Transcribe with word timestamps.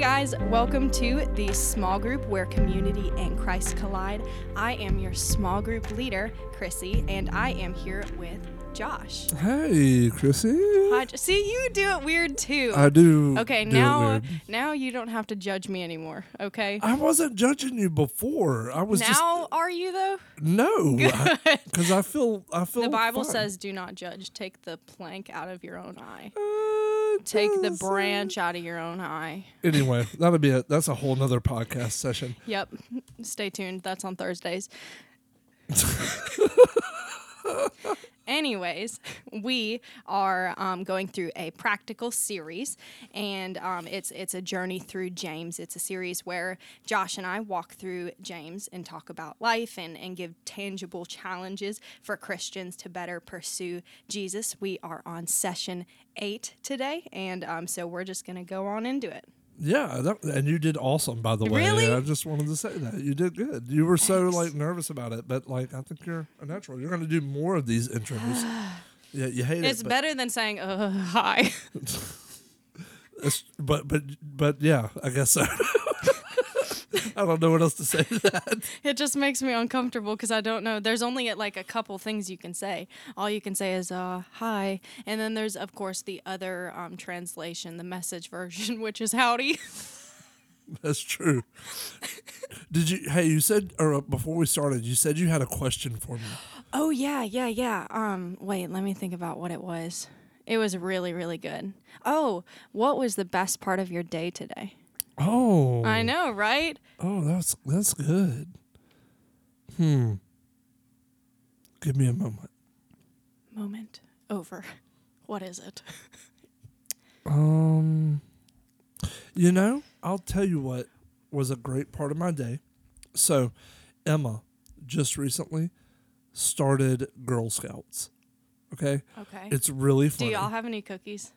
Hey 0.00 0.06
guys, 0.06 0.34
welcome 0.48 0.90
to 0.92 1.26
the 1.34 1.52
small 1.52 1.98
group 1.98 2.26
where 2.26 2.46
community 2.46 3.12
and 3.18 3.38
Christ 3.38 3.76
collide. 3.76 4.22
I 4.56 4.72
am 4.76 4.98
your 4.98 5.12
small 5.12 5.60
group 5.60 5.90
leader, 5.90 6.32
Chrissy, 6.54 7.04
and 7.06 7.28
I 7.32 7.50
am 7.50 7.74
here 7.74 8.06
with 8.16 8.40
Josh. 8.72 9.30
Hey, 9.32 10.08
Chrissy. 10.08 10.56
Hi, 10.58 11.04
Jo- 11.04 11.18
See, 11.18 11.52
you 11.52 11.68
do 11.74 11.90
it 11.90 12.02
weird 12.02 12.38
too. 12.38 12.72
I 12.74 12.88
do. 12.88 13.36
okay, 13.40 13.64
do 13.64 13.70
it 13.72 13.74
now 13.74 14.08
weird. 14.08 14.24
now 14.48 14.72
you 14.72 14.90
don't 14.90 15.08
have 15.08 15.26
to 15.26 15.36
judge 15.36 15.68
me 15.68 15.84
anymore, 15.84 16.24
okay? 16.40 16.80
I 16.82 16.94
wasn't 16.94 17.34
judging 17.34 17.74
you 17.76 17.90
before. 17.90 18.72
I 18.72 18.82
was 18.82 19.00
now 19.00 19.48
are 19.52 19.70
you 19.70 19.92
though? 19.92 20.18
no, 20.40 20.96
because 21.66 21.90
I 21.90 22.00
feel 22.00 22.46
I 22.50 22.64
feel 22.64 22.84
The 22.84 22.88
Bible 22.88 23.24
fine. 23.24 23.32
says, 23.32 23.58
"Do 23.58 23.70
not 23.70 23.96
judge. 23.96 24.32
Take 24.32 24.62
the 24.62 24.78
plank 24.78 25.28
out 25.30 25.50
of 25.50 25.62
your 25.62 25.76
own 25.76 25.98
eye. 25.98 26.32
Uh, 26.34 26.79
It 27.14 27.24
Take 27.26 27.50
the 27.62 27.70
branch 27.72 28.38
out 28.38 28.56
of 28.56 28.62
your 28.64 28.78
own 28.78 29.00
eye." 29.00 29.46
Anyway, 29.64 30.06
that'll 30.18 30.38
be 30.38 30.50
it. 30.50 30.68
That's 30.68 30.88
a 30.88 30.94
whole 30.94 31.16
nother 31.16 31.40
podcast 31.40 31.92
session. 31.92 32.36
Yep. 32.46 32.70
Stay 33.22 33.50
tuned. 33.50 33.82
That's 33.82 34.04
on 34.04 34.16
Thursdays. 34.16 34.68
Anyways, 38.26 39.00
we 39.32 39.80
are 40.06 40.54
um, 40.56 40.84
going 40.84 41.08
through 41.08 41.32
a 41.34 41.50
practical 41.52 42.12
series, 42.12 42.76
and 43.12 43.58
um, 43.58 43.88
it's 43.88 44.12
it's 44.12 44.34
a 44.34 44.40
journey 44.40 44.78
through 44.78 45.10
James. 45.10 45.58
It's 45.58 45.74
a 45.74 45.80
series 45.80 46.20
where 46.20 46.56
Josh 46.86 47.18
and 47.18 47.26
I 47.26 47.40
walk 47.40 47.72
through 47.72 48.12
James 48.22 48.68
and 48.72 48.86
talk 48.86 49.10
about 49.10 49.36
life 49.40 49.78
and, 49.78 49.98
and 49.98 50.16
give 50.16 50.34
tangible 50.44 51.04
challenges 51.04 51.80
for 52.02 52.16
Christians 52.16 52.76
to 52.76 52.88
better 52.88 53.18
pursue 53.18 53.82
Jesus. 54.08 54.54
We 54.60 54.78
are 54.82 55.02
on 55.04 55.26
session 55.26 55.84
eight 56.16 56.54
today, 56.62 57.08
and 57.12 57.42
um, 57.42 57.66
so 57.66 57.86
we're 57.86 58.04
just 58.04 58.24
gonna 58.24 58.44
go 58.44 58.66
on 58.68 58.86
into 58.86 59.10
it. 59.10 59.24
Yeah, 59.62 60.00
that, 60.00 60.24
and 60.24 60.48
you 60.48 60.58
did 60.58 60.78
awesome, 60.78 61.20
by 61.20 61.36
the 61.36 61.44
way. 61.44 61.60
Really? 61.60 61.92
I 61.92 62.00
just 62.00 62.24
wanted 62.24 62.46
to 62.46 62.56
say 62.56 62.70
that 62.78 62.94
you 62.94 63.14
did 63.14 63.36
good. 63.36 63.66
You 63.68 63.84
were 63.84 63.98
so 63.98 64.30
like 64.30 64.54
nervous 64.54 64.88
about 64.88 65.12
it, 65.12 65.28
but 65.28 65.48
like 65.48 65.74
I 65.74 65.82
think 65.82 66.06
you're 66.06 66.26
a 66.40 66.46
natural. 66.46 66.80
You're 66.80 66.88
going 66.88 67.02
to 67.02 67.06
do 67.06 67.20
more 67.20 67.56
of 67.56 67.66
these 67.66 67.86
intros. 67.88 68.42
yeah, 69.12 69.26
you 69.26 69.44
hate 69.44 69.62
It's 69.62 69.80
it, 69.80 69.84
but, 69.84 69.90
better 69.90 70.14
than 70.14 70.30
saying 70.30 70.60
"uh, 70.60 70.90
hi." 70.90 71.52
it's- 71.74 73.44
but 73.58 73.86
but 73.86 74.02
but 74.22 74.62
yeah, 74.62 74.88
I 75.02 75.10
guess 75.10 75.32
so. 75.32 75.44
I 77.16 77.24
don't 77.24 77.40
know 77.40 77.50
what 77.50 77.62
else 77.62 77.74
to 77.74 77.84
say 77.84 78.02
to 78.02 78.18
that. 78.20 78.68
It 78.82 78.96
just 78.96 79.16
makes 79.16 79.42
me 79.42 79.52
uncomfortable 79.52 80.16
because 80.16 80.30
I 80.30 80.40
don't 80.40 80.64
know. 80.64 80.80
There's 80.80 81.02
only 81.02 81.32
like 81.34 81.56
a 81.56 81.64
couple 81.64 81.98
things 81.98 82.30
you 82.30 82.38
can 82.38 82.54
say. 82.54 82.88
All 83.16 83.30
you 83.30 83.40
can 83.40 83.54
say 83.54 83.74
is 83.74 83.92
uh, 83.92 84.22
"hi," 84.32 84.80
and 85.06 85.20
then 85.20 85.34
there's 85.34 85.56
of 85.56 85.74
course 85.74 86.02
the 86.02 86.20
other 86.26 86.72
um, 86.76 86.96
translation, 86.96 87.76
the 87.76 87.84
message 87.84 88.28
version, 88.28 88.80
which 88.86 89.00
is 89.00 89.12
"howdy." 89.12 89.58
That's 90.82 91.00
true. 91.00 91.42
Did 92.70 92.90
you? 92.90 93.10
Hey, 93.10 93.26
you 93.26 93.40
said 93.40 93.72
or 93.78 93.94
uh, 93.94 94.00
before 94.00 94.36
we 94.36 94.46
started, 94.46 94.84
you 94.84 94.94
said 94.94 95.18
you 95.18 95.28
had 95.28 95.42
a 95.42 95.46
question 95.46 95.96
for 95.96 96.16
me. 96.16 96.22
Oh 96.72 96.90
yeah, 96.90 97.22
yeah, 97.22 97.48
yeah. 97.48 97.86
Um, 97.90 98.36
wait, 98.40 98.70
let 98.70 98.82
me 98.82 98.94
think 98.94 99.12
about 99.12 99.38
what 99.38 99.50
it 99.50 99.62
was. 99.62 100.08
It 100.46 100.58
was 100.58 100.76
really, 100.76 101.12
really 101.12 101.38
good. 101.38 101.72
Oh, 102.04 102.42
what 102.72 102.98
was 102.98 103.14
the 103.14 103.24
best 103.24 103.60
part 103.60 103.78
of 103.78 103.90
your 103.90 104.02
day 104.02 104.30
today? 104.30 104.74
Oh, 105.20 105.84
I 105.84 106.02
know, 106.02 106.30
right? 106.30 106.78
Oh, 106.98 107.20
that's 107.22 107.54
that's 107.66 107.94
good. 107.94 108.48
Hmm. 109.76 110.14
Give 111.80 111.96
me 111.96 112.08
a 112.08 112.12
moment. 112.12 112.50
Moment 113.54 114.00
over. 114.28 114.64
What 115.26 115.42
is 115.42 115.58
it? 115.58 115.82
Um. 117.26 118.20
You 119.34 119.52
know, 119.52 119.82
I'll 120.02 120.18
tell 120.18 120.44
you 120.44 120.60
what 120.60 120.86
was 121.30 121.50
a 121.50 121.56
great 121.56 121.92
part 121.92 122.10
of 122.10 122.16
my 122.18 122.30
day. 122.32 122.58
So, 123.14 123.52
Emma 124.04 124.42
just 124.84 125.16
recently 125.16 125.70
started 126.32 127.06
Girl 127.24 127.48
Scouts. 127.50 128.10
Okay, 128.72 129.02
Okay. 129.18 129.48
it's 129.50 129.68
really 129.70 130.08
fun. 130.08 130.28
Do 130.28 130.32
y'all 130.32 130.48
have 130.50 130.66
any 130.66 130.82
cookies? 130.82 131.32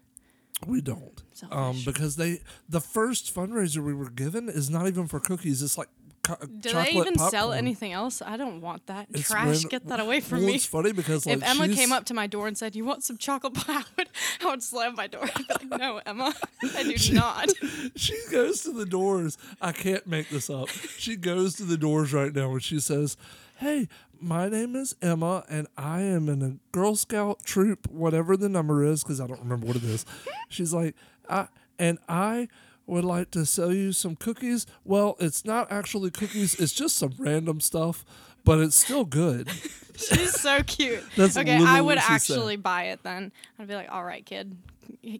We 0.67 0.81
don't. 0.81 1.21
Um, 1.51 1.73
Selfish. 1.75 1.85
because 1.85 2.15
they 2.15 2.39
the 2.69 2.79
first 2.79 3.33
fundraiser 3.35 3.83
we 3.83 3.93
were 3.93 4.09
given 4.09 4.47
is 4.49 4.69
not 4.69 4.87
even 4.87 5.07
for 5.07 5.19
cookies. 5.19 5.61
It's 5.61 5.77
like 5.77 5.89
co- 6.23 6.35
Do 6.35 6.69
chocolate 6.69 6.93
they 6.93 6.99
even 6.99 7.17
sell 7.17 7.29
popcorn. 7.47 7.57
anything 7.57 7.91
else? 7.91 8.21
I 8.21 8.37
don't 8.37 8.61
want 8.61 8.85
that. 8.87 9.07
It's 9.11 9.27
Trash, 9.27 9.65
get 9.65 9.87
that 9.87 9.99
away 9.99 10.21
from 10.21 10.39
well, 10.39 10.47
me. 10.47 10.55
It's 10.55 10.65
funny 10.65 10.93
because 10.93 11.25
like 11.25 11.37
if 11.37 11.43
Emma 11.43 11.65
she's- 11.65 11.77
came 11.77 11.91
up 11.91 12.05
to 12.05 12.13
my 12.13 12.27
door 12.27 12.47
and 12.47 12.57
said, 12.57 12.75
"You 12.75 12.85
want 12.85 13.03
some 13.03 13.17
chocolate 13.17 13.55
pie?" 13.55 13.73
I 13.81 13.83
would, 13.97 14.09
I 14.41 14.45
would 14.51 14.63
slam 14.63 14.95
my 14.95 15.07
door. 15.07 15.23
I'd 15.23 15.47
be 15.47 15.53
like, 15.69 15.79
"No, 15.79 15.99
Emma, 16.05 16.33
I 16.75 16.83
do 16.83 16.95
not." 17.13 17.49
she 17.95 18.17
goes 18.31 18.61
to 18.61 18.71
the 18.71 18.85
doors. 18.85 19.37
I 19.61 19.71
can't 19.73 20.07
make 20.07 20.29
this 20.29 20.49
up. 20.49 20.69
She 20.97 21.15
goes 21.17 21.55
to 21.55 21.63
the 21.63 21.77
doors 21.77 22.13
right 22.13 22.33
now 22.33 22.51
and 22.51 22.63
she 22.63 22.79
says, 22.79 23.17
Hey, 23.63 23.87
my 24.19 24.49
name 24.49 24.75
is 24.75 24.93
Emma 25.01 25.45
and 25.47 25.67
I 25.77 26.01
am 26.01 26.27
in 26.27 26.41
a 26.41 26.57
Girl 26.73 26.97
Scout 26.97 27.45
troop, 27.45 27.89
whatever 27.89 28.35
the 28.35 28.49
number 28.49 28.83
is, 28.83 29.03
because 29.03 29.21
I 29.21 29.27
don't 29.27 29.39
remember 29.39 29.65
what 29.65 29.77
it 29.77 29.85
is. 29.85 30.05
She's 30.49 30.73
like, 30.73 30.95
I 31.29 31.47
and 31.79 31.97
I 32.09 32.49
would 32.87 33.05
like 33.05 33.31
to 33.31 33.45
sell 33.45 33.73
you 33.73 33.93
some 33.93 34.17
cookies. 34.17 34.65
Well, 34.83 35.15
it's 35.17 35.45
not 35.45 35.71
actually 35.71 36.11
cookies, 36.11 36.59
it's 36.59 36.73
just 36.73 36.97
some 36.97 37.13
random 37.17 37.61
stuff, 37.61 38.03
but 38.43 38.59
it's 38.59 38.75
still 38.75 39.05
good. 39.05 39.49
She's 39.95 40.39
so 40.39 40.63
cute. 40.63 41.03
That's 41.15 41.37
okay, 41.37 41.63
I 41.63 41.79
would 41.79 41.99
she 41.99 42.03
said. 42.03 42.11
actually 42.13 42.55
buy 42.55 42.85
it 42.85 43.03
then. 43.03 43.31
I'd 43.59 43.67
be 43.67 43.75
like, 43.75 43.91
"All 43.91 44.03
right, 44.03 44.25
kid, 44.25 44.57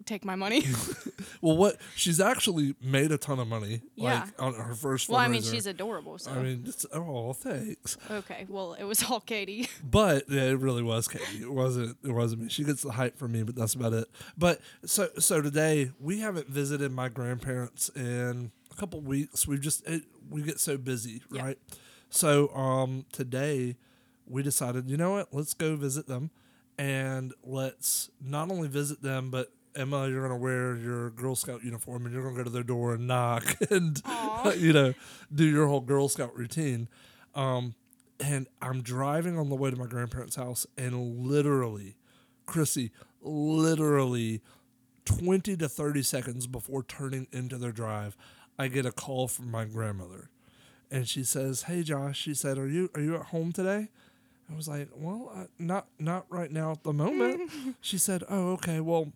take 0.06 0.25
my 0.25 0.35
money." 0.35 0.66
Well, 1.41 1.57
what 1.57 1.78
she's 1.95 2.22
actually 2.22 2.73
made 2.81 3.11
a 3.11 3.17
ton 3.17 3.38
of 3.38 3.47
money, 3.50 3.81
Yeah. 3.95 4.22
like 4.22 4.41
on 4.41 4.53
her 4.53 4.73
first. 4.75 5.09
well, 5.09 5.19
I 5.19 5.28
mean, 5.28 5.41
she's 5.41 5.66
adorable. 5.67 6.17
So 6.17 6.31
I 6.31 6.41
mean, 6.41 6.63
it's, 6.66 6.85
oh, 6.94 7.34
thanks. 7.34 7.97
okay, 8.09 8.45
well, 8.47 8.75
it 8.75 8.85
was 8.85 9.03
all 9.03 9.19
Katie. 9.19 9.67
But 9.84 10.23
yeah, 10.29 10.44
it 10.44 10.59
really 10.59 10.84
was 10.84 11.09
Katie. 11.09 11.41
It 11.41 11.51
wasn't. 11.51 11.97
It 12.01 12.11
wasn't 12.11 12.44
me. 12.44 12.50
She 12.50 12.63
gets 12.63 12.81
the 12.81 12.94
hype 12.94 13.17
from 13.17 13.34
me, 13.34 13.44
but 13.44 13.55
that's 13.55 13.73
about 13.73 13.91
it. 13.91 14.05
But 14.38 14.61
so 14.85 15.09
so 15.19 15.41
today 15.41 15.91
we 16.00 16.19
haven't 16.19 16.47
visited 16.47 16.94
my 16.94 17.09
grandparents 17.09 17.90
in 17.90 18.51
a 18.72 18.75
couple 18.75 19.01
weeks. 19.01 19.45
We've 19.45 19.61
just 19.61 19.85
it, 19.85 20.03
we 20.29 20.44
get 20.44 20.61
so 20.61 20.78
busy, 20.78 21.22
right? 21.29 21.57
So 22.13 22.50
um 22.56 23.06
today 23.12 23.75
we 24.28 24.44
decided, 24.44 24.88
you 24.88 24.97
know 24.97 25.13
what? 25.13 25.29
Let's 25.31 25.56
go 25.56 25.75
visit 25.75 26.07
them, 26.07 26.29
and 26.78 27.34
let's 27.44 28.12
not 28.22 28.51
only 28.51 28.68
visit 28.68 29.01
them, 29.01 29.31
but 29.31 29.51
Emma, 29.75 30.07
you're 30.07 30.22
gonna 30.22 30.38
wear 30.38 30.75
your 30.75 31.09
Girl 31.09 31.35
Scout 31.35 31.63
uniform, 31.63 32.06
and 32.06 32.13
you're 32.13 32.23
gonna 32.23 32.35
go 32.35 32.44
to 32.44 32.52
their 32.52 32.62
door 32.63 32.94
and 32.94 33.07
knock, 33.07 33.56
and 33.72 34.00
Aw. 34.06 34.52
you 34.53 34.72
know, 34.72 34.94
do 35.34 35.44
your 35.44 35.68
whole 35.68 35.81
Girl 35.81 36.07
Scout 36.07 36.38
routine. 36.38 36.88
Um, 37.34 37.73
and 38.19 38.47
I'm 38.62 38.84
driving 38.84 39.35
on 39.40 39.50
the 39.50 39.56
way 39.56 39.72
to 39.72 39.75
my 39.75 39.88
grandparents' 39.88 40.35
house, 40.35 40.68
and 40.78 41.25
literally, 41.25 41.96
Chrissy, 42.46 42.91
literally 43.23 44.41
20 45.06 45.57
to 45.57 45.68
30 45.68 46.03
seconds 46.03 46.46
before 46.46 46.84
turning 46.84 47.25
into 47.31 47.57
their 47.57 47.72
drive, 47.72 48.16
I 48.59 48.68
get 48.68 48.85
a 48.85 48.91
call 48.91 49.28
from 49.28 49.50
my 49.50 49.66
grandmother. 49.66 50.29
And 50.94 51.09
she 51.09 51.24
says, 51.24 51.64
"Hey 51.64 51.81
Josh," 51.81 52.20
she 52.20 52.36
said, 52.36 52.59
"Are 52.59 52.68
you 52.68 52.92
are 52.94 53.02
you 53.02 53.16
at 53.16 53.24
home 53.24 53.52
today?" 53.52 53.90
I 54.52 54.56
was 54.56 54.68
like, 54.68 54.90
"Well, 54.96 55.31
uh, 55.36 55.46
not 55.58 55.88
not 55.98 56.28
right 56.30 56.52
now 56.52 56.72
at 56.72 56.84
the 56.84 56.94
moment." 56.94 57.50
she 57.81 57.98
said, 57.98 58.24
"Oh, 58.30 58.52
okay. 58.54 58.80
Well, 58.80 59.12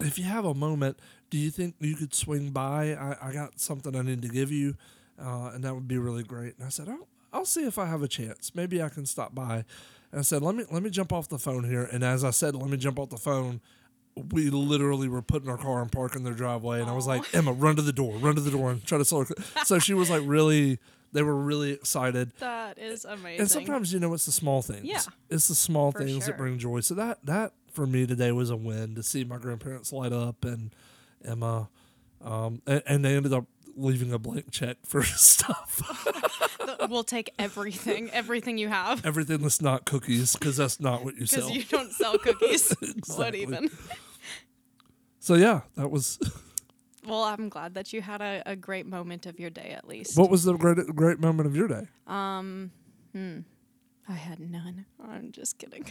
if 0.00 0.18
you 0.18 0.24
have 0.24 0.44
a 0.44 0.52
moment, 0.52 0.98
do 1.30 1.38
you 1.38 1.50
think 1.50 1.76
you 1.80 1.96
could 1.96 2.12
swing 2.14 2.50
by? 2.50 2.94
I, 2.94 3.28
I 3.28 3.32
got 3.32 3.58
something 3.58 3.96
I 3.96 4.02
need 4.02 4.20
to 4.20 4.28
give 4.28 4.52
you, 4.52 4.76
uh, 5.18 5.52
and 5.54 5.64
that 5.64 5.74
would 5.74 5.88
be 5.88 5.96
really 5.96 6.22
great." 6.22 6.58
And 6.58 6.66
I 6.66 6.68
said, 6.68 6.86
"Oh, 6.90 7.06
I'll 7.32 7.46
see 7.46 7.64
if 7.64 7.78
I 7.78 7.86
have 7.86 8.02
a 8.02 8.08
chance. 8.08 8.54
Maybe 8.54 8.82
I 8.82 8.90
can 8.90 9.06
stop 9.06 9.34
by." 9.34 9.64
And 10.12 10.18
I 10.18 10.22
said, 10.22 10.42
"Let 10.42 10.54
me 10.54 10.64
let 10.70 10.82
me 10.82 10.90
jump 10.90 11.14
off 11.14 11.28
the 11.28 11.38
phone 11.38 11.64
here." 11.64 11.88
And 11.90 12.04
as 12.04 12.24
I 12.24 12.30
said, 12.30 12.54
"Let 12.54 12.68
me 12.68 12.76
jump 12.76 12.98
off 12.98 13.08
the 13.08 13.16
phone," 13.16 13.62
we 14.32 14.50
literally 14.50 15.08
were 15.08 15.22
putting 15.22 15.48
our 15.48 15.56
car 15.56 15.80
and 15.80 15.90
parking 15.90 16.24
their 16.24 16.34
driveway, 16.34 16.80
and 16.80 16.90
I 16.90 16.94
was 16.94 17.06
like, 17.06 17.22
"Emma, 17.34 17.52
run 17.52 17.76
to 17.76 17.82
the 17.82 17.92
door, 17.92 18.16
run 18.18 18.34
to 18.34 18.40
the 18.40 18.50
door, 18.50 18.70
and 18.70 18.84
try 18.84 18.98
to 18.98 19.04
sell 19.04 19.24
her." 19.24 19.34
so 19.64 19.78
she 19.78 19.94
was 19.94 20.10
like, 20.10 20.22
really. 20.26 20.78
They 21.12 21.22
were 21.22 21.34
really 21.36 21.72
excited. 21.72 22.32
That 22.38 22.78
is 22.78 23.04
amazing. 23.04 23.40
And 23.40 23.50
sometimes 23.50 23.92
you 23.92 23.98
know 23.98 24.14
it's 24.14 24.26
the 24.26 24.32
small 24.32 24.62
things. 24.62 24.84
Yeah. 24.84 25.00
It's 25.28 25.48
the 25.48 25.54
small 25.54 25.92
For 25.92 25.98
things 25.98 26.24
sure. 26.24 26.26
that 26.32 26.36
bring 26.38 26.58
joy. 26.58 26.80
So 26.80 26.94
that 26.94 27.18
that 27.24 27.52
for 27.72 27.86
me 27.86 28.06
today 28.06 28.32
was 28.32 28.50
a 28.50 28.56
win 28.56 28.94
to 28.94 29.02
see 29.02 29.24
my 29.24 29.38
grandparents 29.38 29.92
light 29.92 30.12
up 30.12 30.44
and 30.44 30.74
Emma, 31.24 31.68
um, 32.24 32.62
and, 32.66 32.82
and 32.86 33.04
they 33.04 33.16
ended 33.16 33.32
up 33.32 33.46
leaving 33.76 34.12
a 34.12 34.18
blank 34.18 34.50
check 34.50 34.76
for 34.84 35.02
stuff, 35.02 35.82
we'll 36.88 37.04
take 37.04 37.32
everything, 37.38 38.10
everything 38.10 38.58
you 38.58 38.68
have, 38.68 39.04
everything 39.04 39.38
that's 39.38 39.60
not 39.60 39.84
cookies, 39.84 40.34
because 40.34 40.56
that's 40.56 40.80
not 40.80 41.04
what 41.04 41.14
you 41.14 41.20
because 41.20 41.44
sell. 41.44 41.50
you 41.50 41.64
don't 41.64 41.92
sell 41.92 42.18
cookies. 42.18 42.74
What 43.16 43.34
even? 43.34 43.70
So 45.18 45.34
yeah, 45.34 45.62
that 45.76 45.90
was. 45.90 46.18
Well, 47.06 47.22
I'm 47.22 47.48
glad 47.48 47.74
that 47.74 47.92
you 47.92 48.02
had 48.02 48.20
a, 48.20 48.42
a 48.46 48.56
great 48.56 48.86
moment 48.86 49.26
of 49.26 49.40
your 49.40 49.50
day 49.50 49.74
at 49.76 49.88
least. 49.88 50.18
What 50.18 50.30
was 50.30 50.44
the 50.44 50.54
great 50.54 50.78
great 50.94 51.18
moment 51.18 51.46
of 51.46 51.56
your 51.56 51.68
day? 51.68 51.86
Um, 52.06 52.70
hmm. 53.12 53.40
I 54.08 54.12
had 54.12 54.40
none. 54.40 54.86
I'm 55.02 55.32
just 55.32 55.58
kidding. 55.58 55.86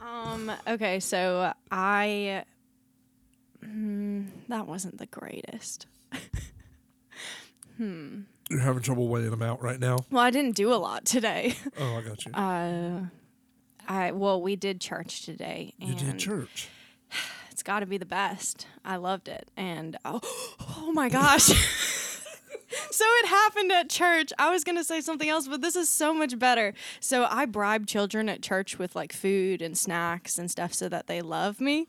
um, 0.00 0.50
okay, 0.66 0.98
so 0.98 1.52
I 1.70 2.44
that 4.48 4.66
wasn't 4.66 4.98
the 4.98 5.06
greatest. 5.06 5.86
hmm. 7.76 8.20
You're 8.48 8.60
having 8.60 8.82
trouble 8.82 9.08
weighing 9.08 9.30
them 9.30 9.42
out 9.42 9.60
right 9.62 9.80
now. 9.80 9.98
Well, 10.10 10.22
I 10.22 10.30
didn't 10.30 10.54
do 10.54 10.72
a 10.72 10.76
lot 10.76 11.04
today. 11.04 11.54
Oh, 11.78 11.96
I 11.96 12.02
got 12.02 12.24
you. 12.24 12.32
Uh, 12.32 13.00
I 13.88 14.12
well, 14.12 14.40
we 14.40 14.56
did 14.56 14.80
church 14.80 15.22
today, 15.24 15.74
you 15.78 15.94
did 15.94 16.18
church. 16.18 16.68
Got 17.66 17.80
to 17.80 17.86
be 17.86 17.98
the 17.98 18.06
best. 18.06 18.66
I 18.84 18.96
loved 18.96 19.28
it, 19.28 19.50
and 19.56 19.98
oh, 20.04 20.20
oh 20.78 20.92
my 20.92 21.10
gosh. 21.10 21.42
so 22.90 23.04
it 23.04 23.26
happened 23.26 23.72
at 23.72 23.90
church. 23.90 24.32
I 24.38 24.50
was 24.50 24.64
going 24.64 24.76
to 24.76 24.84
say 24.84 25.00
something 25.00 25.28
else, 25.28 25.48
but 25.48 25.60
this 25.60 25.76
is 25.76 25.90
so 25.90 26.14
much 26.14 26.38
better. 26.38 26.72
So 27.00 27.26
I 27.28 27.44
bribe 27.44 27.86
children 27.86 28.28
at 28.28 28.40
church 28.40 28.78
with 28.78 28.94
like 28.94 29.12
food 29.12 29.60
and 29.60 29.76
snacks 29.76 30.38
and 30.38 30.50
stuff 30.50 30.72
so 30.72 30.88
that 30.88 31.08
they 31.08 31.20
love 31.20 31.60
me. 31.60 31.88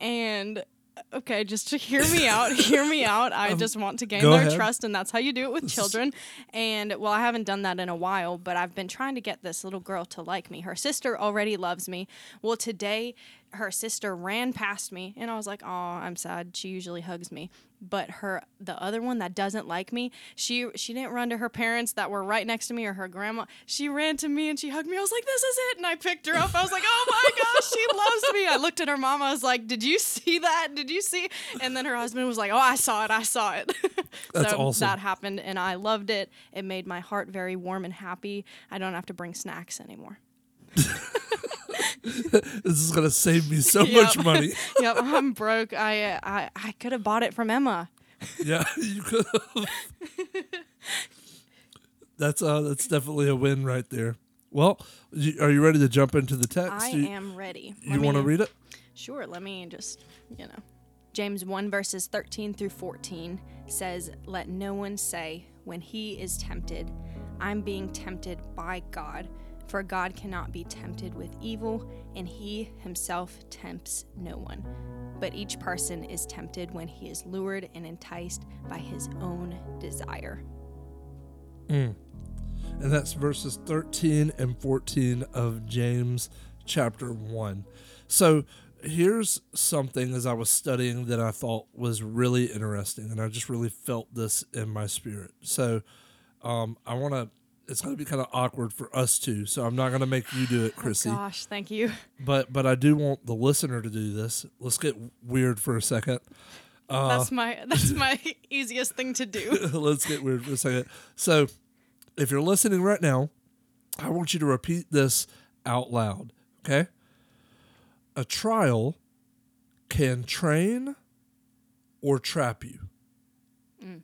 And 0.00 0.64
okay, 1.12 1.44
just 1.44 1.68
to 1.68 1.76
hear 1.76 2.02
me 2.08 2.26
out, 2.28 2.52
hear 2.52 2.88
me 2.88 3.04
out. 3.04 3.32
I 3.32 3.48
um, 3.52 3.58
just 3.58 3.76
want 3.76 3.98
to 4.00 4.06
gain 4.06 4.22
their 4.22 4.42
ahead. 4.42 4.52
trust, 4.54 4.84
and 4.84 4.94
that's 4.94 5.10
how 5.10 5.18
you 5.18 5.32
do 5.32 5.44
it 5.44 5.52
with 5.52 5.68
children. 5.74 6.12
And 6.52 6.94
well, 6.96 7.12
I 7.12 7.20
haven't 7.20 7.44
done 7.44 7.62
that 7.62 7.80
in 7.80 7.88
a 7.88 7.96
while, 7.96 8.38
but 8.38 8.56
I've 8.56 8.74
been 8.74 8.88
trying 8.88 9.14
to 9.14 9.20
get 9.20 9.42
this 9.42 9.64
little 9.64 9.80
girl 9.80 10.04
to 10.06 10.22
like 10.22 10.50
me. 10.50 10.60
Her 10.60 10.76
sister 10.76 11.18
already 11.18 11.56
loves 11.56 11.88
me. 11.88 12.06
Well, 12.42 12.56
today 12.56 13.14
her 13.52 13.70
sister 13.70 14.14
ran 14.14 14.52
past 14.52 14.92
me, 14.92 15.14
and 15.16 15.30
I 15.30 15.36
was 15.36 15.46
like, 15.46 15.62
"Oh, 15.64 15.68
I'm 15.68 16.16
sad." 16.16 16.56
She 16.56 16.68
usually 16.68 17.00
hugs 17.00 17.32
me, 17.32 17.50
but 17.80 18.10
her 18.10 18.42
the 18.60 18.80
other 18.82 19.00
one 19.00 19.18
that 19.18 19.34
doesn't 19.34 19.66
like 19.66 19.92
me, 19.92 20.12
she 20.34 20.68
she 20.74 20.92
didn't 20.92 21.12
run 21.12 21.30
to 21.30 21.38
her 21.38 21.48
parents 21.48 21.92
that 21.92 22.10
were 22.10 22.22
right 22.24 22.46
next 22.46 22.68
to 22.68 22.74
me 22.74 22.86
or 22.86 22.94
her 22.94 23.08
grandma. 23.08 23.46
She 23.66 23.88
ran 23.88 24.16
to 24.18 24.28
me 24.28 24.48
and 24.48 24.58
she 24.58 24.68
hugged 24.68 24.88
me. 24.88 24.96
I 24.96 25.00
was 25.00 25.12
like, 25.12 25.24
"This 25.24 25.42
is 25.42 25.58
it!" 25.70 25.76
And 25.78 25.86
I 25.86 25.94
picked 25.96 26.26
her 26.26 26.34
up. 26.34 26.54
I 26.54 26.62
was 26.62 26.72
like, 26.72 26.82
"Oh 26.86 27.06
my 27.10 27.42
gosh, 27.42 27.70
she 27.70 27.86
loves 27.96 28.34
me!" 28.34 28.46
I 28.46 28.56
looked 28.56 28.80
at 28.80 28.88
her 28.88 28.96
mom. 28.96 29.22
I 29.22 29.32
was 29.32 29.42
like, 29.42 29.66
"Did 29.66 29.82
you 29.82 29.98
see 29.98 30.38
that? 30.40 30.68
Did 30.74 30.90
you 30.90 31.00
see?" 31.02 31.28
And 31.60 31.76
then 31.76 31.84
her 31.84 31.96
husband 31.96 32.26
was 32.26 32.38
like, 32.38 32.52
"Oh, 32.52 32.58
I 32.58 32.74
saw 32.76 33.04
it. 33.04 33.10
I 33.10 33.22
saw 33.22 33.54
it." 33.54 33.72
That's 34.34 34.50
so 34.50 34.58
awesome. 34.58 34.86
that 34.86 34.98
happened, 34.98 35.40
and 35.40 35.58
I 35.58 35.74
loved 35.74 36.10
it. 36.10 36.30
It 36.52 36.64
made 36.64 36.86
my 36.86 37.00
heart 37.00 37.28
very 37.28 37.56
warm 37.56 37.84
and 37.84 37.94
happy. 37.94 38.44
I 38.70 38.78
don't 38.78 38.94
have 38.94 39.06
to 39.06 39.14
bring 39.14 39.34
snacks 39.34 39.80
anymore. 39.80 40.18
This 42.64 42.78
is 42.80 42.90
gonna 42.92 43.10
save 43.10 43.50
me 43.50 43.60
so 43.60 43.82
Yep. 43.84 44.02
much 44.16 44.24
money. 44.24 44.52
yep, 44.80 44.96
I'm 45.00 45.32
broke. 45.32 45.72
I 45.72 46.02
uh, 46.12 46.20
I 46.22 46.50
I 46.56 46.72
could 46.72 46.92
have 46.92 47.02
bought 47.02 47.22
it 47.22 47.34
from 47.34 47.50
Emma. 47.50 47.90
Yeah, 48.44 48.64
you 48.76 49.02
could. 49.02 49.26
that's 52.18 52.42
uh, 52.42 52.60
that's 52.62 52.86
definitely 52.88 53.28
a 53.28 53.36
win 53.36 53.64
right 53.64 53.88
there. 53.90 54.16
Well, 54.50 54.80
are 55.40 55.50
you 55.50 55.62
ready 55.62 55.78
to 55.78 55.88
jump 55.88 56.14
into 56.14 56.34
the 56.36 56.46
text? 56.46 56.72
I 56.86 56.88
you 56.90 57.06
am 57.08 57.36
ready. 57.36 57.74
you 57.82 58.00
want 58.00 58.16
to 58.16 58.22
read 58.22 58.40
it? 58.40 58.50
Sure, 58.94 59.26
let 59.26 59.42
me 59.42 59.66
just, 59.66 60.04
you 60.36 60.46
know. 60.46 60.62
James 61.12 61.44
1 61.44 61.70
verses 61.70 62.06
13 62.06 62.54
through 62.54 62.70
14 62.70 63.40
says, 63.66 64.10
Let 64.26 64.48
no 64.48 64.72
one 64.74 64.96
say 64.96 65.44
when 65.64 65.80
he 65.80 66.12
is 66.14 66.38
tempted, 66.38 66.90
I'm 67.40 67.60
being 67.60 67.90
tempted 67.90 68.40
by 68.56 68.82
God. 68.90 69.28
For 69.68 69.82
God 69.82 70.16
cannot 70.16 70.50
be 70.50 70.64
tempted 70.64 71.14
with 71.14 71.36
evil, 71.40 71.88
and 72.16 72.26
he 72.26 72.72
himself 72.78 73.38
tempts 73.50 74.06
no 74.16 74.36
one. 74.36 74.64
But 75.20 75.34
each 75.34 75.60
person 75.60 76.04
is 76.04 76.26
tempted 76.26 76.72
when 76.72 76.88
he 76.88 77.08
is 77.08 77.24
lured 77.26 77.68
and 77.74 77.86
enticed 77.86 78.44
by 78.68 78.78
his 78.78 79.08
own 79.20 79.58
desire. 79.78 80.42
And 82.80 82.92
that's 82.92 83.12
verses 83.12 83.58
13 83.66 84.32
and 84.38 84.58
14 84.60 85.24
of 85.34 85.66
James 85.66 86.30
chapter 86.64 87.12
1. 87.12 87.64
So 88.06 88.44
here's 88.82 89.40
something 89.54 90.14
as 90.14 90.26
I 90.26 90.32
was 90.32 90.48
studying 90.48 91.06
that 91.06 91.20
I 91.20 91.30
thought 91.30 91.66
was 91.74 92.02
really 92.02 92.46
interesting, 92.46 93.10
and 93.10 93.20
I 93.20 93.28
just 93.28 93.48
really 93.48 93.68
felt 93.68 94.14
this 94.14 94.44
in 94.54 94.68
my 94.68 94.86
spirit. 94.86 95.32
So 95.42 95.82
um, 96.42 96.76
I 96.86 96.94
want 96.94 97.14
to, 97.14 97.28
it's 97.68 97.82
going 97.82 97.94
to 97.94 97.98
be 97.98 98.08
kind 98.08 98.20
of 98.20 98.28
awkward 98.32 98.72
for 98.72 98.94
us 98.96 99.18
two, 99.18 99.44
so 99.44 99.64
I'm 99.64 99.76
not 99.76 99.90
going 99.90 100.00
to 100.00 100.06
make 100.06 100.32
you 100.32 100.46
do 100.46 100.64
it, 100.64 100.74
oh, 100.76 100.80
Chrissy. 100.80 101.10
Oh 101.10 101.14
Gosh, 101.14 101.44
thank 101.46 101.70
you. 101.70 101.92
but 102.20 102.52
but 102.52 102.66
I 102.66 102.74
do 102.74 102.96
want 102.96 103.26
the 103.26 103.34
listener 103.34 103.82
to 103.82 103.90
do 103.90 104.12
this. 104.12 104.46
Let's 104.58 104.78
get 104.78 104.96
weird 105.22 105.60
for 105.60 105.76
a 105.76 105.82
second. 105.82 106.20
Uh, 106.88 107.18
that's 107.18 107.30
my 107.30 107.58
that's 107.66 107.90
my 107.92 108.18
easiest 108.48 108.94
thing 108.94 109.12
to 109.14 109.26
do. 109.26 109.50
Let's 109.72 110.06
get 110.06 110.22
weird 110.22 110.44
for 110.44 110.52
a 110.52 110.56
second. 110.56 110.86
So, 111.16 111.46
if 112.16 112.30
you're 112.30 112.40
listening 112.40 112.82
right 112.82 113.02
now, 113.02 113.28
I 113.98 114.08
want 114.08 114.32
you 114.32 114.40
to 114.40 114.46
repeat 114.46 114.86
this 114.90 115.26
out 115.66 115.92
loud. 115.92 116.32
Okay. 116.64 116.88
A 118.16 118.24
trial 118.24 118.96
can 119.88 120.24
train 120.24 120.96
or 122.00 122.18
trap 122.18 122.64
you. 122.64 122.80
Mm. 123.84 124.02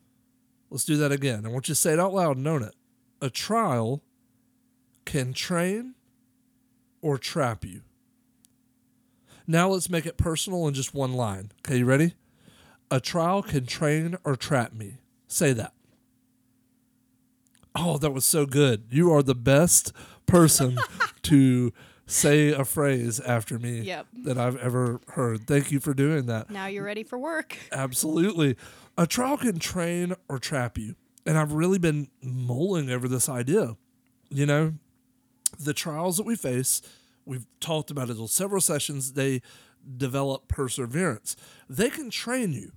Let's 0.70 0.84
do 0.84 0.96
that 0.98 1.10
again. 1.10 1.46
I 1.46 1.48
want 1.48 1.68
you 1.68 1.74
to 1.74 1.80
say 1.80 1.94
it 1.94 2.00
out 2.00 2.12
loud 2.12 2.36
and 2.36 2.46
own 2.46 2.62
it. 2.62 2.74
A 3.24 3.30
trial 3.30 4.02
can 5.06 5.32
train 5.32 5.94
or 7.00 7.16
trap 7.16 7.64
you. 7.64 7.80
Now 9.46 9.70
let's 9.70 9.88
make 9.88 10.04
it 10.04 10.18
personal 10.18 10.68
in 10.68 10.74
just 10.74 10.92
one 10.92 11.14
line. 11.14 11.50
Okay, 11.66 11.78
you 11.78 11.86
ready? 11.86 12.16
A 12.90 13.00
trial 13.00 13.42
can 13.42 13.64
train 13.64 14.18
or 14.24 14.36
trap 14.36 14.74
me. 14.74 14.98
Say 15.26 15.54
that. 15.54 15.72
Oh, 17.74 17.96
that 17.96 18.10
was 18.10 18.26
so 18.26 18.44
good. 18.44 18.84
You 18.90 19.10
are 19.10 19.22
the 19.22 19.34
best 19.34 19.94
person 20.26 20.76
to 21.22 21.72
say 22.06 22.50
a 22.50 22.62
phrase 22.66 23.20
after 23.20 23.58
me 23.58 23.80
Yep. 23.80 24.06
that 24.24 24.36
I've 24.36 24.56
ever 24.56 25.00
heard. 25.08 25.46
Thank 25.46 25.72
you 25.72 25.80
for 25.80 25.94
doing 25.94 26.26
that. 26.26 26.50
Now 26.50 26.66
you're 26.66 26.84
ready 26.84 27.04
for 27.04 27.18
work. 27.18 27.56
Absolutely. 27.72 28.56
A 28.98 29.06
trial 29.06 29.38
can 29.38 29.58
train 29.58 30.12
or 30.28 30.38
trap 30.38 30.76
you. 30.76 30.96
And 31.26 31.38
I've 31.38 31.52
really 31.52 31.78
been 31.78 32.08
mulling 32.22 32.90
over 32.90 33.08
this 33.08 33.28
idea. 33.28 33.76
You 34.28 34.46
know, 34.46 34.74
the 35.58 35.72
trials 35.72 36.16
that 36.16 36.26
we 36.26 36.36
face, 36.36 36.82
we've 37.24 37.46
talked 37.60 37.90
about 37.90 38.10
it 38.10 38.18
in 38.18 38.28
several 38.28 38.60
sessions, 38.60 39.12
they 39.12 39.42
develop 39.96 40.48
perseverance. 40.48 41.36
They 41.68 41.90
can 41.90 42.10
train 42.10 42.52
you, 42.52 42.72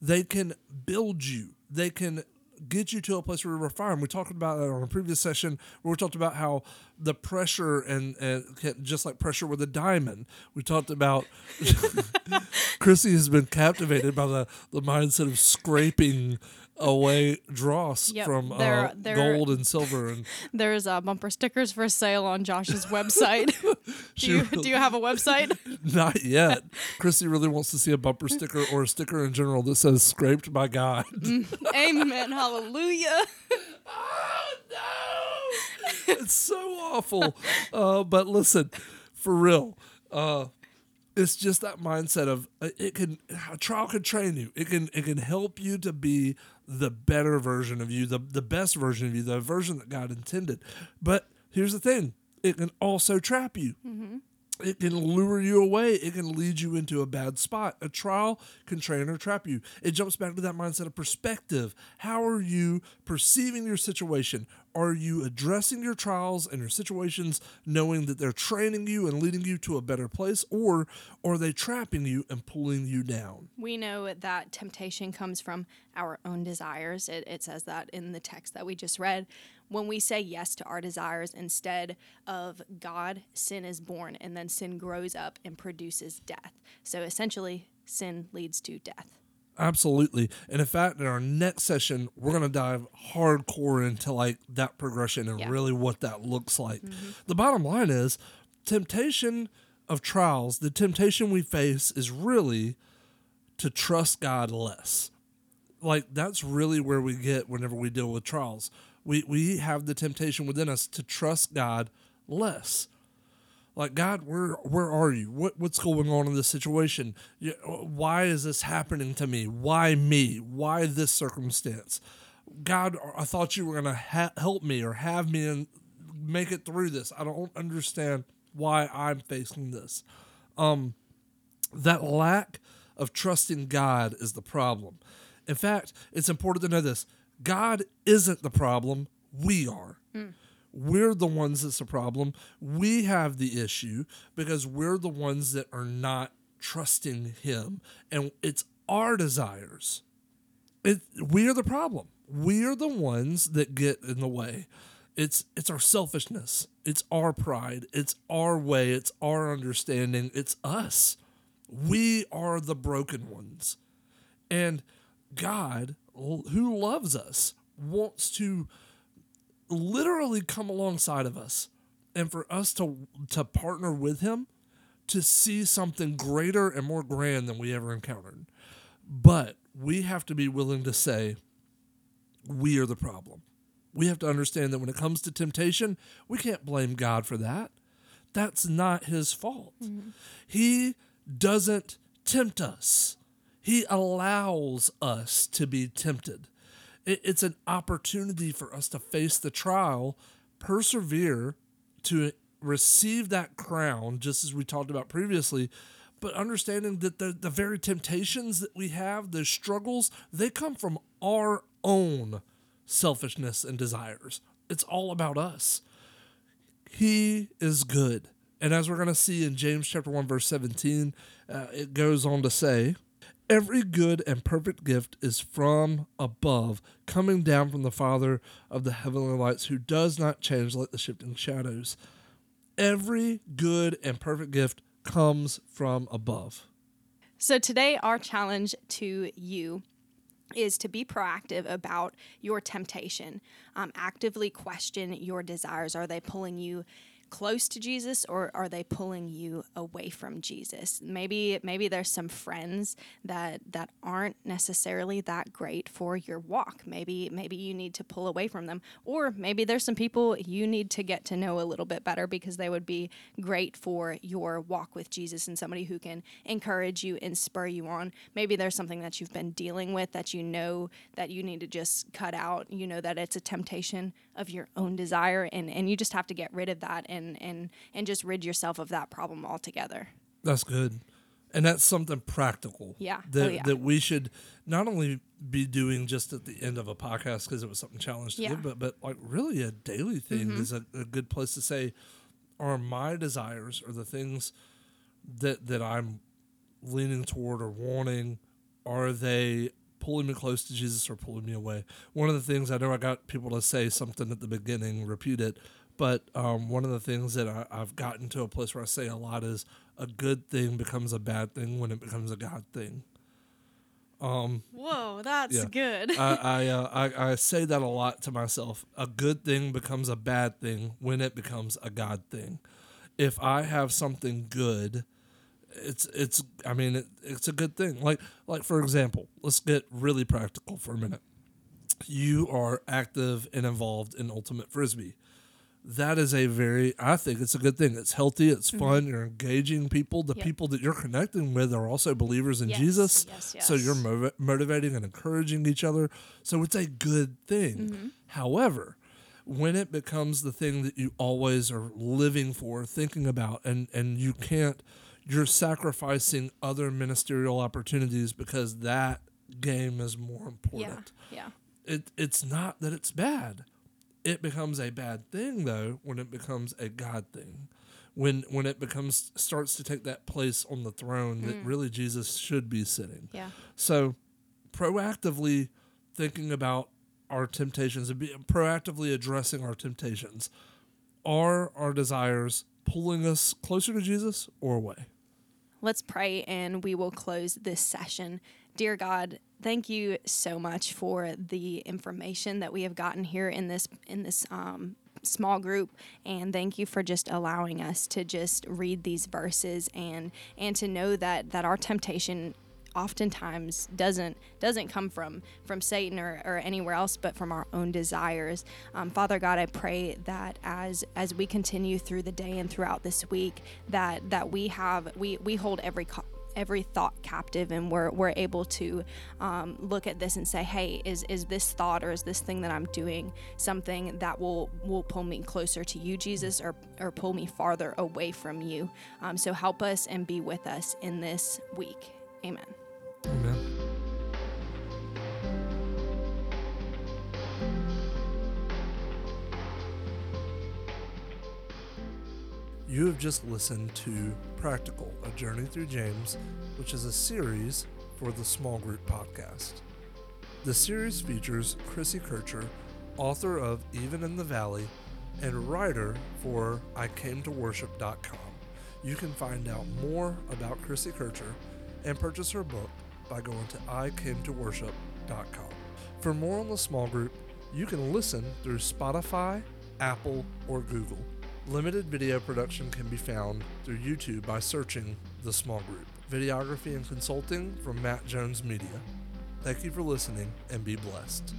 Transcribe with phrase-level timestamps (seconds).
[0.00, 0.54] they can
[0.86, 2.24] build you, they can
[2.68, 4.02] get you to a place where you're refined.
[4.02, 6.62] We talked about that on a previous session where we talked about how
[6.98, 8.44] the pressure and, and
[8.82, 10.26] just like pressure with a diamond.
[10.54, 11.26] We talked about
[12.78, 16.38] Chrissy has been captivated by the, the mindset of scraping
[16.80, 21.72] away dross Yep, from uh, they're- they're- gold and silver and There's uh, bumper stickers
[21.72, 23.54] for sale on Josh's website.
[24.16, 25.56] do you do you have a website?
[25.94, 26.62] Not yet.
[26.98, 30.02] Chrissy really wants to see a bumper sticker or a sticker in general that says
[30.02, 31.04] "scraped by God."
[31.74, 32.32] Amen.
[32.32, 33.22] Hallelujah.
[33.86, 37.36] oh no, it's so awful.
[37.72, 38.70] Uh, but listen,
[39.14, 39.76] for real,
[40.12, 40.46] uh,
[41.18, 43.18] it's just that mindset of uh, it can
[43.52, 44.52] a trial can train you.
[44.54, 48.42] It can it can help you to be the better version of you, the the
[48.42, 50.60] best version of you, the version that God intended.
[51.02, 53.74] But here's the thing: it can also trap you.
[54.60, 55.94] It can lure you away.
[55.94, 57.76] It can lead you into a bad spot.
[57.80, 59.60] A trial can train or trap you.
[59.82, 61.74] It jumps back to that mindset of perspective.
[61.98, 64.46] How are you perceiving your situation?
[64.74, 69.42] Are you addressing your trials and your situations knowing that they're training you and leading
[69.42, 70.44] you to a better place?
[70.50, 70.86] Or
[71.24, 73.48] are they trapping you and pulling you down?
[73.58, 77.08] We know that temptation comes from our own desires.
[77.08, 79.26] It, it says that in the text that we just read.
[79.68, 81.96] When we say yes to our desires instead
[82.26, 86.54] of God, sin is born, and then sin grows up and produces death.
[86.82, 89.06] So essentially, sin leads to death.
[89.58, 90.30] Absolutely.
[90.48, 94.78] And in fact, in our next session, we're going to dive hardcore into like that
[94.78, 95.48] progression and Yeah.
[95.50, 96.80] really what that looks like.
[96.82, 97.10] Mm-hmm.
[97.26, 98.18] The bottom line is
[98.64, 99.48] temptation
[99.88, 102.76] of trials, the temptation we face is really
[103.56, 105.10] to trust God less.
[105.82, 108.70] Like that's really where we get whenever we deal with trials.
[109.08, 111.88] We we have the temptation within us to trust God
[112.28, 112.88] less.
[113.74, 115.30] Like God, where where are you?
[115.30, 117.14] What what's going on in this situation?
[117.64, 119.46] Why is this happening to me?
[119.46, 120.36] Why me?
[120.36, 122.02] Why this circumstance?
[122.62, 125.68] God, I thought you were gonna ha- help me or have me and
[126.14, 127.10] make it through this.
[127.18, 130.04] I don't understand why I'm facing this.
[130.58, 130.92] Um,
[131.72, 132.60] that lack
[132.98, 134.98] of trusting God is the problem.
[135.46, 137.06] In fact, it's important to know this
[137.42, 139.98] God isn't the problem, we are.
[140.14, 140.32] Mm.
[140.72, 142.34] We're the ones that's the problem.
[142.60, 144.04] We have the issue
[144.36, 147.80] because we're the ones that are not trusting Him.
[148.10, 150.02] And it's our desires.
[150.84, 152.08] It, we are the problem.
[152.28, 154.66] We are the ones that get in the way.
[155.16, 156.68] It's it's our selfishness.
[156.84, 157.86] It's our pride.
[157.92, 158.92] It's our way.
[158.92, 160.30] It's our understanding.
[160.32, 161.16] It's us.
[161.68, 163.78] We are the broken ones.
[164.50, 164.82] And
[165.34, 168.66] God, who loves us, wants to
[169.68, 171.68] literally come alongside of us
[172.14, 174.46] and for us to to partner with him
[175.06, 178.46] to see something greater and more grand than we ever encountered.
[179.08, 181.36] But we have to be willing to say
[182.46, 183.42] we are the problem.
[183.94, 185.96] We have to understand that when it comes to temptation,
[186.28, 187.70] we can't blame God for that.
[188.32, 189.72] That's not his fault.
[189.82, 190.10] Mm-hmm.
[190.46, 190.94] He
[191.36, 193.16] doesn't tempt us.
[193.60, 196.48] He allows us to be tempted
[197.08, 200.16] it's an opportunity for us to face the trial,
[200.58, 201.56] persevere
[202.02, 205.70] to receive that crown, just as we talked about previously.
[206.20, 210.98] But understanding that the, the very temptations that we have, the struggles, they come from
[211.22, 212.42] our own
[212.84, 214.40] selfishness and desires.
[214.68, 215.80] It's all about us.
[216.90, 218.28] He is good.
[218.60, 221.14] And as we're going to see in James chapter 1 verse 17,
[221.48, 222.96] uh, it goes on to say,
[223.50, 228.92] Every good and perfect gift is from above, coming down from the Father of the
[228.92, 231.96] heavenly lights, who does not change like the shifting shadows.
[232.76, 236.66] Every good and perfect gift comes from above.
[237.38, 239.82] So, today, our challenge to you
[240.54, 243.40] is to be proactive about your temptation.
[243.74, 245.94] Um, actively question your desires.
[245.94, 246.84] Are they pulling you
[247.30, 251.00] close to Jesus or are they pulling you away from Jesus?
[251.02, 256.82] Maybe maybe there's some friends that that aren't necessarily that great for your walk.
[256.86, 260.66] Maybe maybe you need to pull away from them or maybe there's some people you
[260.66, 264.16] need to get to know a little bit better because they would be great for
[264.22, 268.12] your walk with Jesus and somebody who can encourage you and spur you on.
[268.34, 271.66] Maybe there's something that you've been dealing with that you know that you need to
[271.66, 272.70] just cut out.
[272.70, 276.26] You know that it's a temptation of your own desire and and you just have
[276.28, 279.44] to get rid of that and and and and just rid yourself of that problem
[279.44, 280.08] altogether.
[280.42, 281.00] That's good.
[281.52, 282.94] And that's something practical.
[282.98, 283.20] Yeah.
[283.30, 283.62] That oh, yeah.
[283.64, 284.30] that we should
[284.66, 285.20] not only
[285.50, 288.42] be doing just at the end of a podcast because it was something challenge to
[288.42, 288.50] yeah.
[288.50, 290.60] give, but but like really a daily thing mm-hmm.
[290.60, 291.92] is a, a good place to say,
[292.60, 294.52] are my desires or the things
[295.40, 296.20] that that I'm
[296.82, 298.38] leaning toward or wanting,
[298.86, 301.84] are they pulling me close to Jesus or pulling me away?
[302.12, 305.06] One of the things I know I got people to say something at the beginning,
[305.06, 305.58] repeat it,
[305.96, 308.86] but um, one of the things that I, I've gotten to a place where I
[308.86, 309.66] say a lot is
[309.98, 313.02] a good thing becomes a bad thing when it becomes a God thing.
[314.20, 315.64] Um, Whoa, that's yeah.
[315.70, 316.16] good.
[316.18, 318.84] I I, uh, I, I say that a lot to myself.
[318.96, 322.58] A good thing becomes a bad thing when it becomes a God thing.
[323.16, 325.04] If I have something good,
[325.82, 328.00] it's it's I mean it, it's a good thing.
[328.00, 331.22] Like like for example, let's get really practical for a minute.
[332.06, 335.14] You are active and involved in ultimate frisbee
[335.88, 338.78] that is a very i think it's a good thing it's healthy it's mm-hmm.
[338.78, 340.44] fun you're engaging people the yep.
[340.44, 343.66] people that you're connecting with are also believers in yes, jesus yes, yes.
[343.66, 346.10] so you're motiv- motivating and encouraging each other
[346.42, 348.06] so it's a good thing mm-hmm.
[348.28, 348.96] however
[349.46, 354.18] when it becomes the thing that you always are living for thinking about and and
[354.18, 354.82] you can't
[355.28, 359.20] you're sacrificing other ministerial opportunities because that
[359.60, 361.48] game is more important yeah
[361.86, 363.64] yeah it, it's not that it's bad
[364.28, 367.68] it becomes a bad thing though when it becomes a God thing.
[368.14, 371.46] When when it becomes starts to take that place on the throne mm.
[371.46, 373.28] that really Jesus should be sitting.
[373.32, 373.50] Yeah.
[373.74, 374.16] So
[374.72, 375.68] proactively
[376.14, 376.88] thinking about
[377.30, 380.50] our temptations and be, proactively addressing our temptations.
[381.24, 385.06] Are our desires pulling us closer to Jesus or away?
[385.80, 388.40] Let's pray and we will close this session.
[388.76, 393.68] Dear God, thank you so much for the information that we have gotten here in
[393.68, 395.90] this in this um, small group
[396.24, 400.86] and thank you for just allowing us to just read these verses and and to
[400.86, 402.54] know that that our temptation
[402.98, 407.92] oftentimes doesn't doesn't come from from Satan or, or anywhere else, but from our own
[407.92, 408.64] desires.
[408.94, 413.04] Um, Father God, I pray that as as we continue through the day and throughout
[413.04, 416.24] this week, that that we have we we hold every co-
[416.56, 419.04] every thought captive and we're, we're able to
[419.40, 422.60] um, look at this and say hey is, is this thought or is this thing
[422.62, 427.12] that i'm doing something that will will pull me closer to you jesus or, or
[427.12, 428.90] pull me farther away from you?
[429.22, 432.10] Um, so help us and be with us in this week.
[432.44, 432.87] Amen
[433.26, 433.78] Amen.
[442.88, 446.38] You have just listened to Practical, a journey through James,
[446.78, 449.72] which is a series for the Small Group Podcast.
[450.64, 452.66] The series features Chrissy Kertscher,
[453.16, 454.88] author of Even in the Valley
[455.42, 458.38] and writer for ICameToWorship.com.
[459.04, 461.54] You can find out more about Chrissy Kertscher
[462.04, 462.90] and purchase her book
[463.28, 465.68] by going to ICameToWorship.com.
[466.20, 467.32] For more on the small group,
[467.74, 469.62] you can listen through Spotify,
[470.00, 471.18] Apple, or Google.
[471.68, 476.06] Limited video production can be found through YouTube by searching The Small Group.
[476.30, 479.00] Videography and consulting from Matt Jones Media.
[479.62, 481.52] Thank you for listening and be blessed.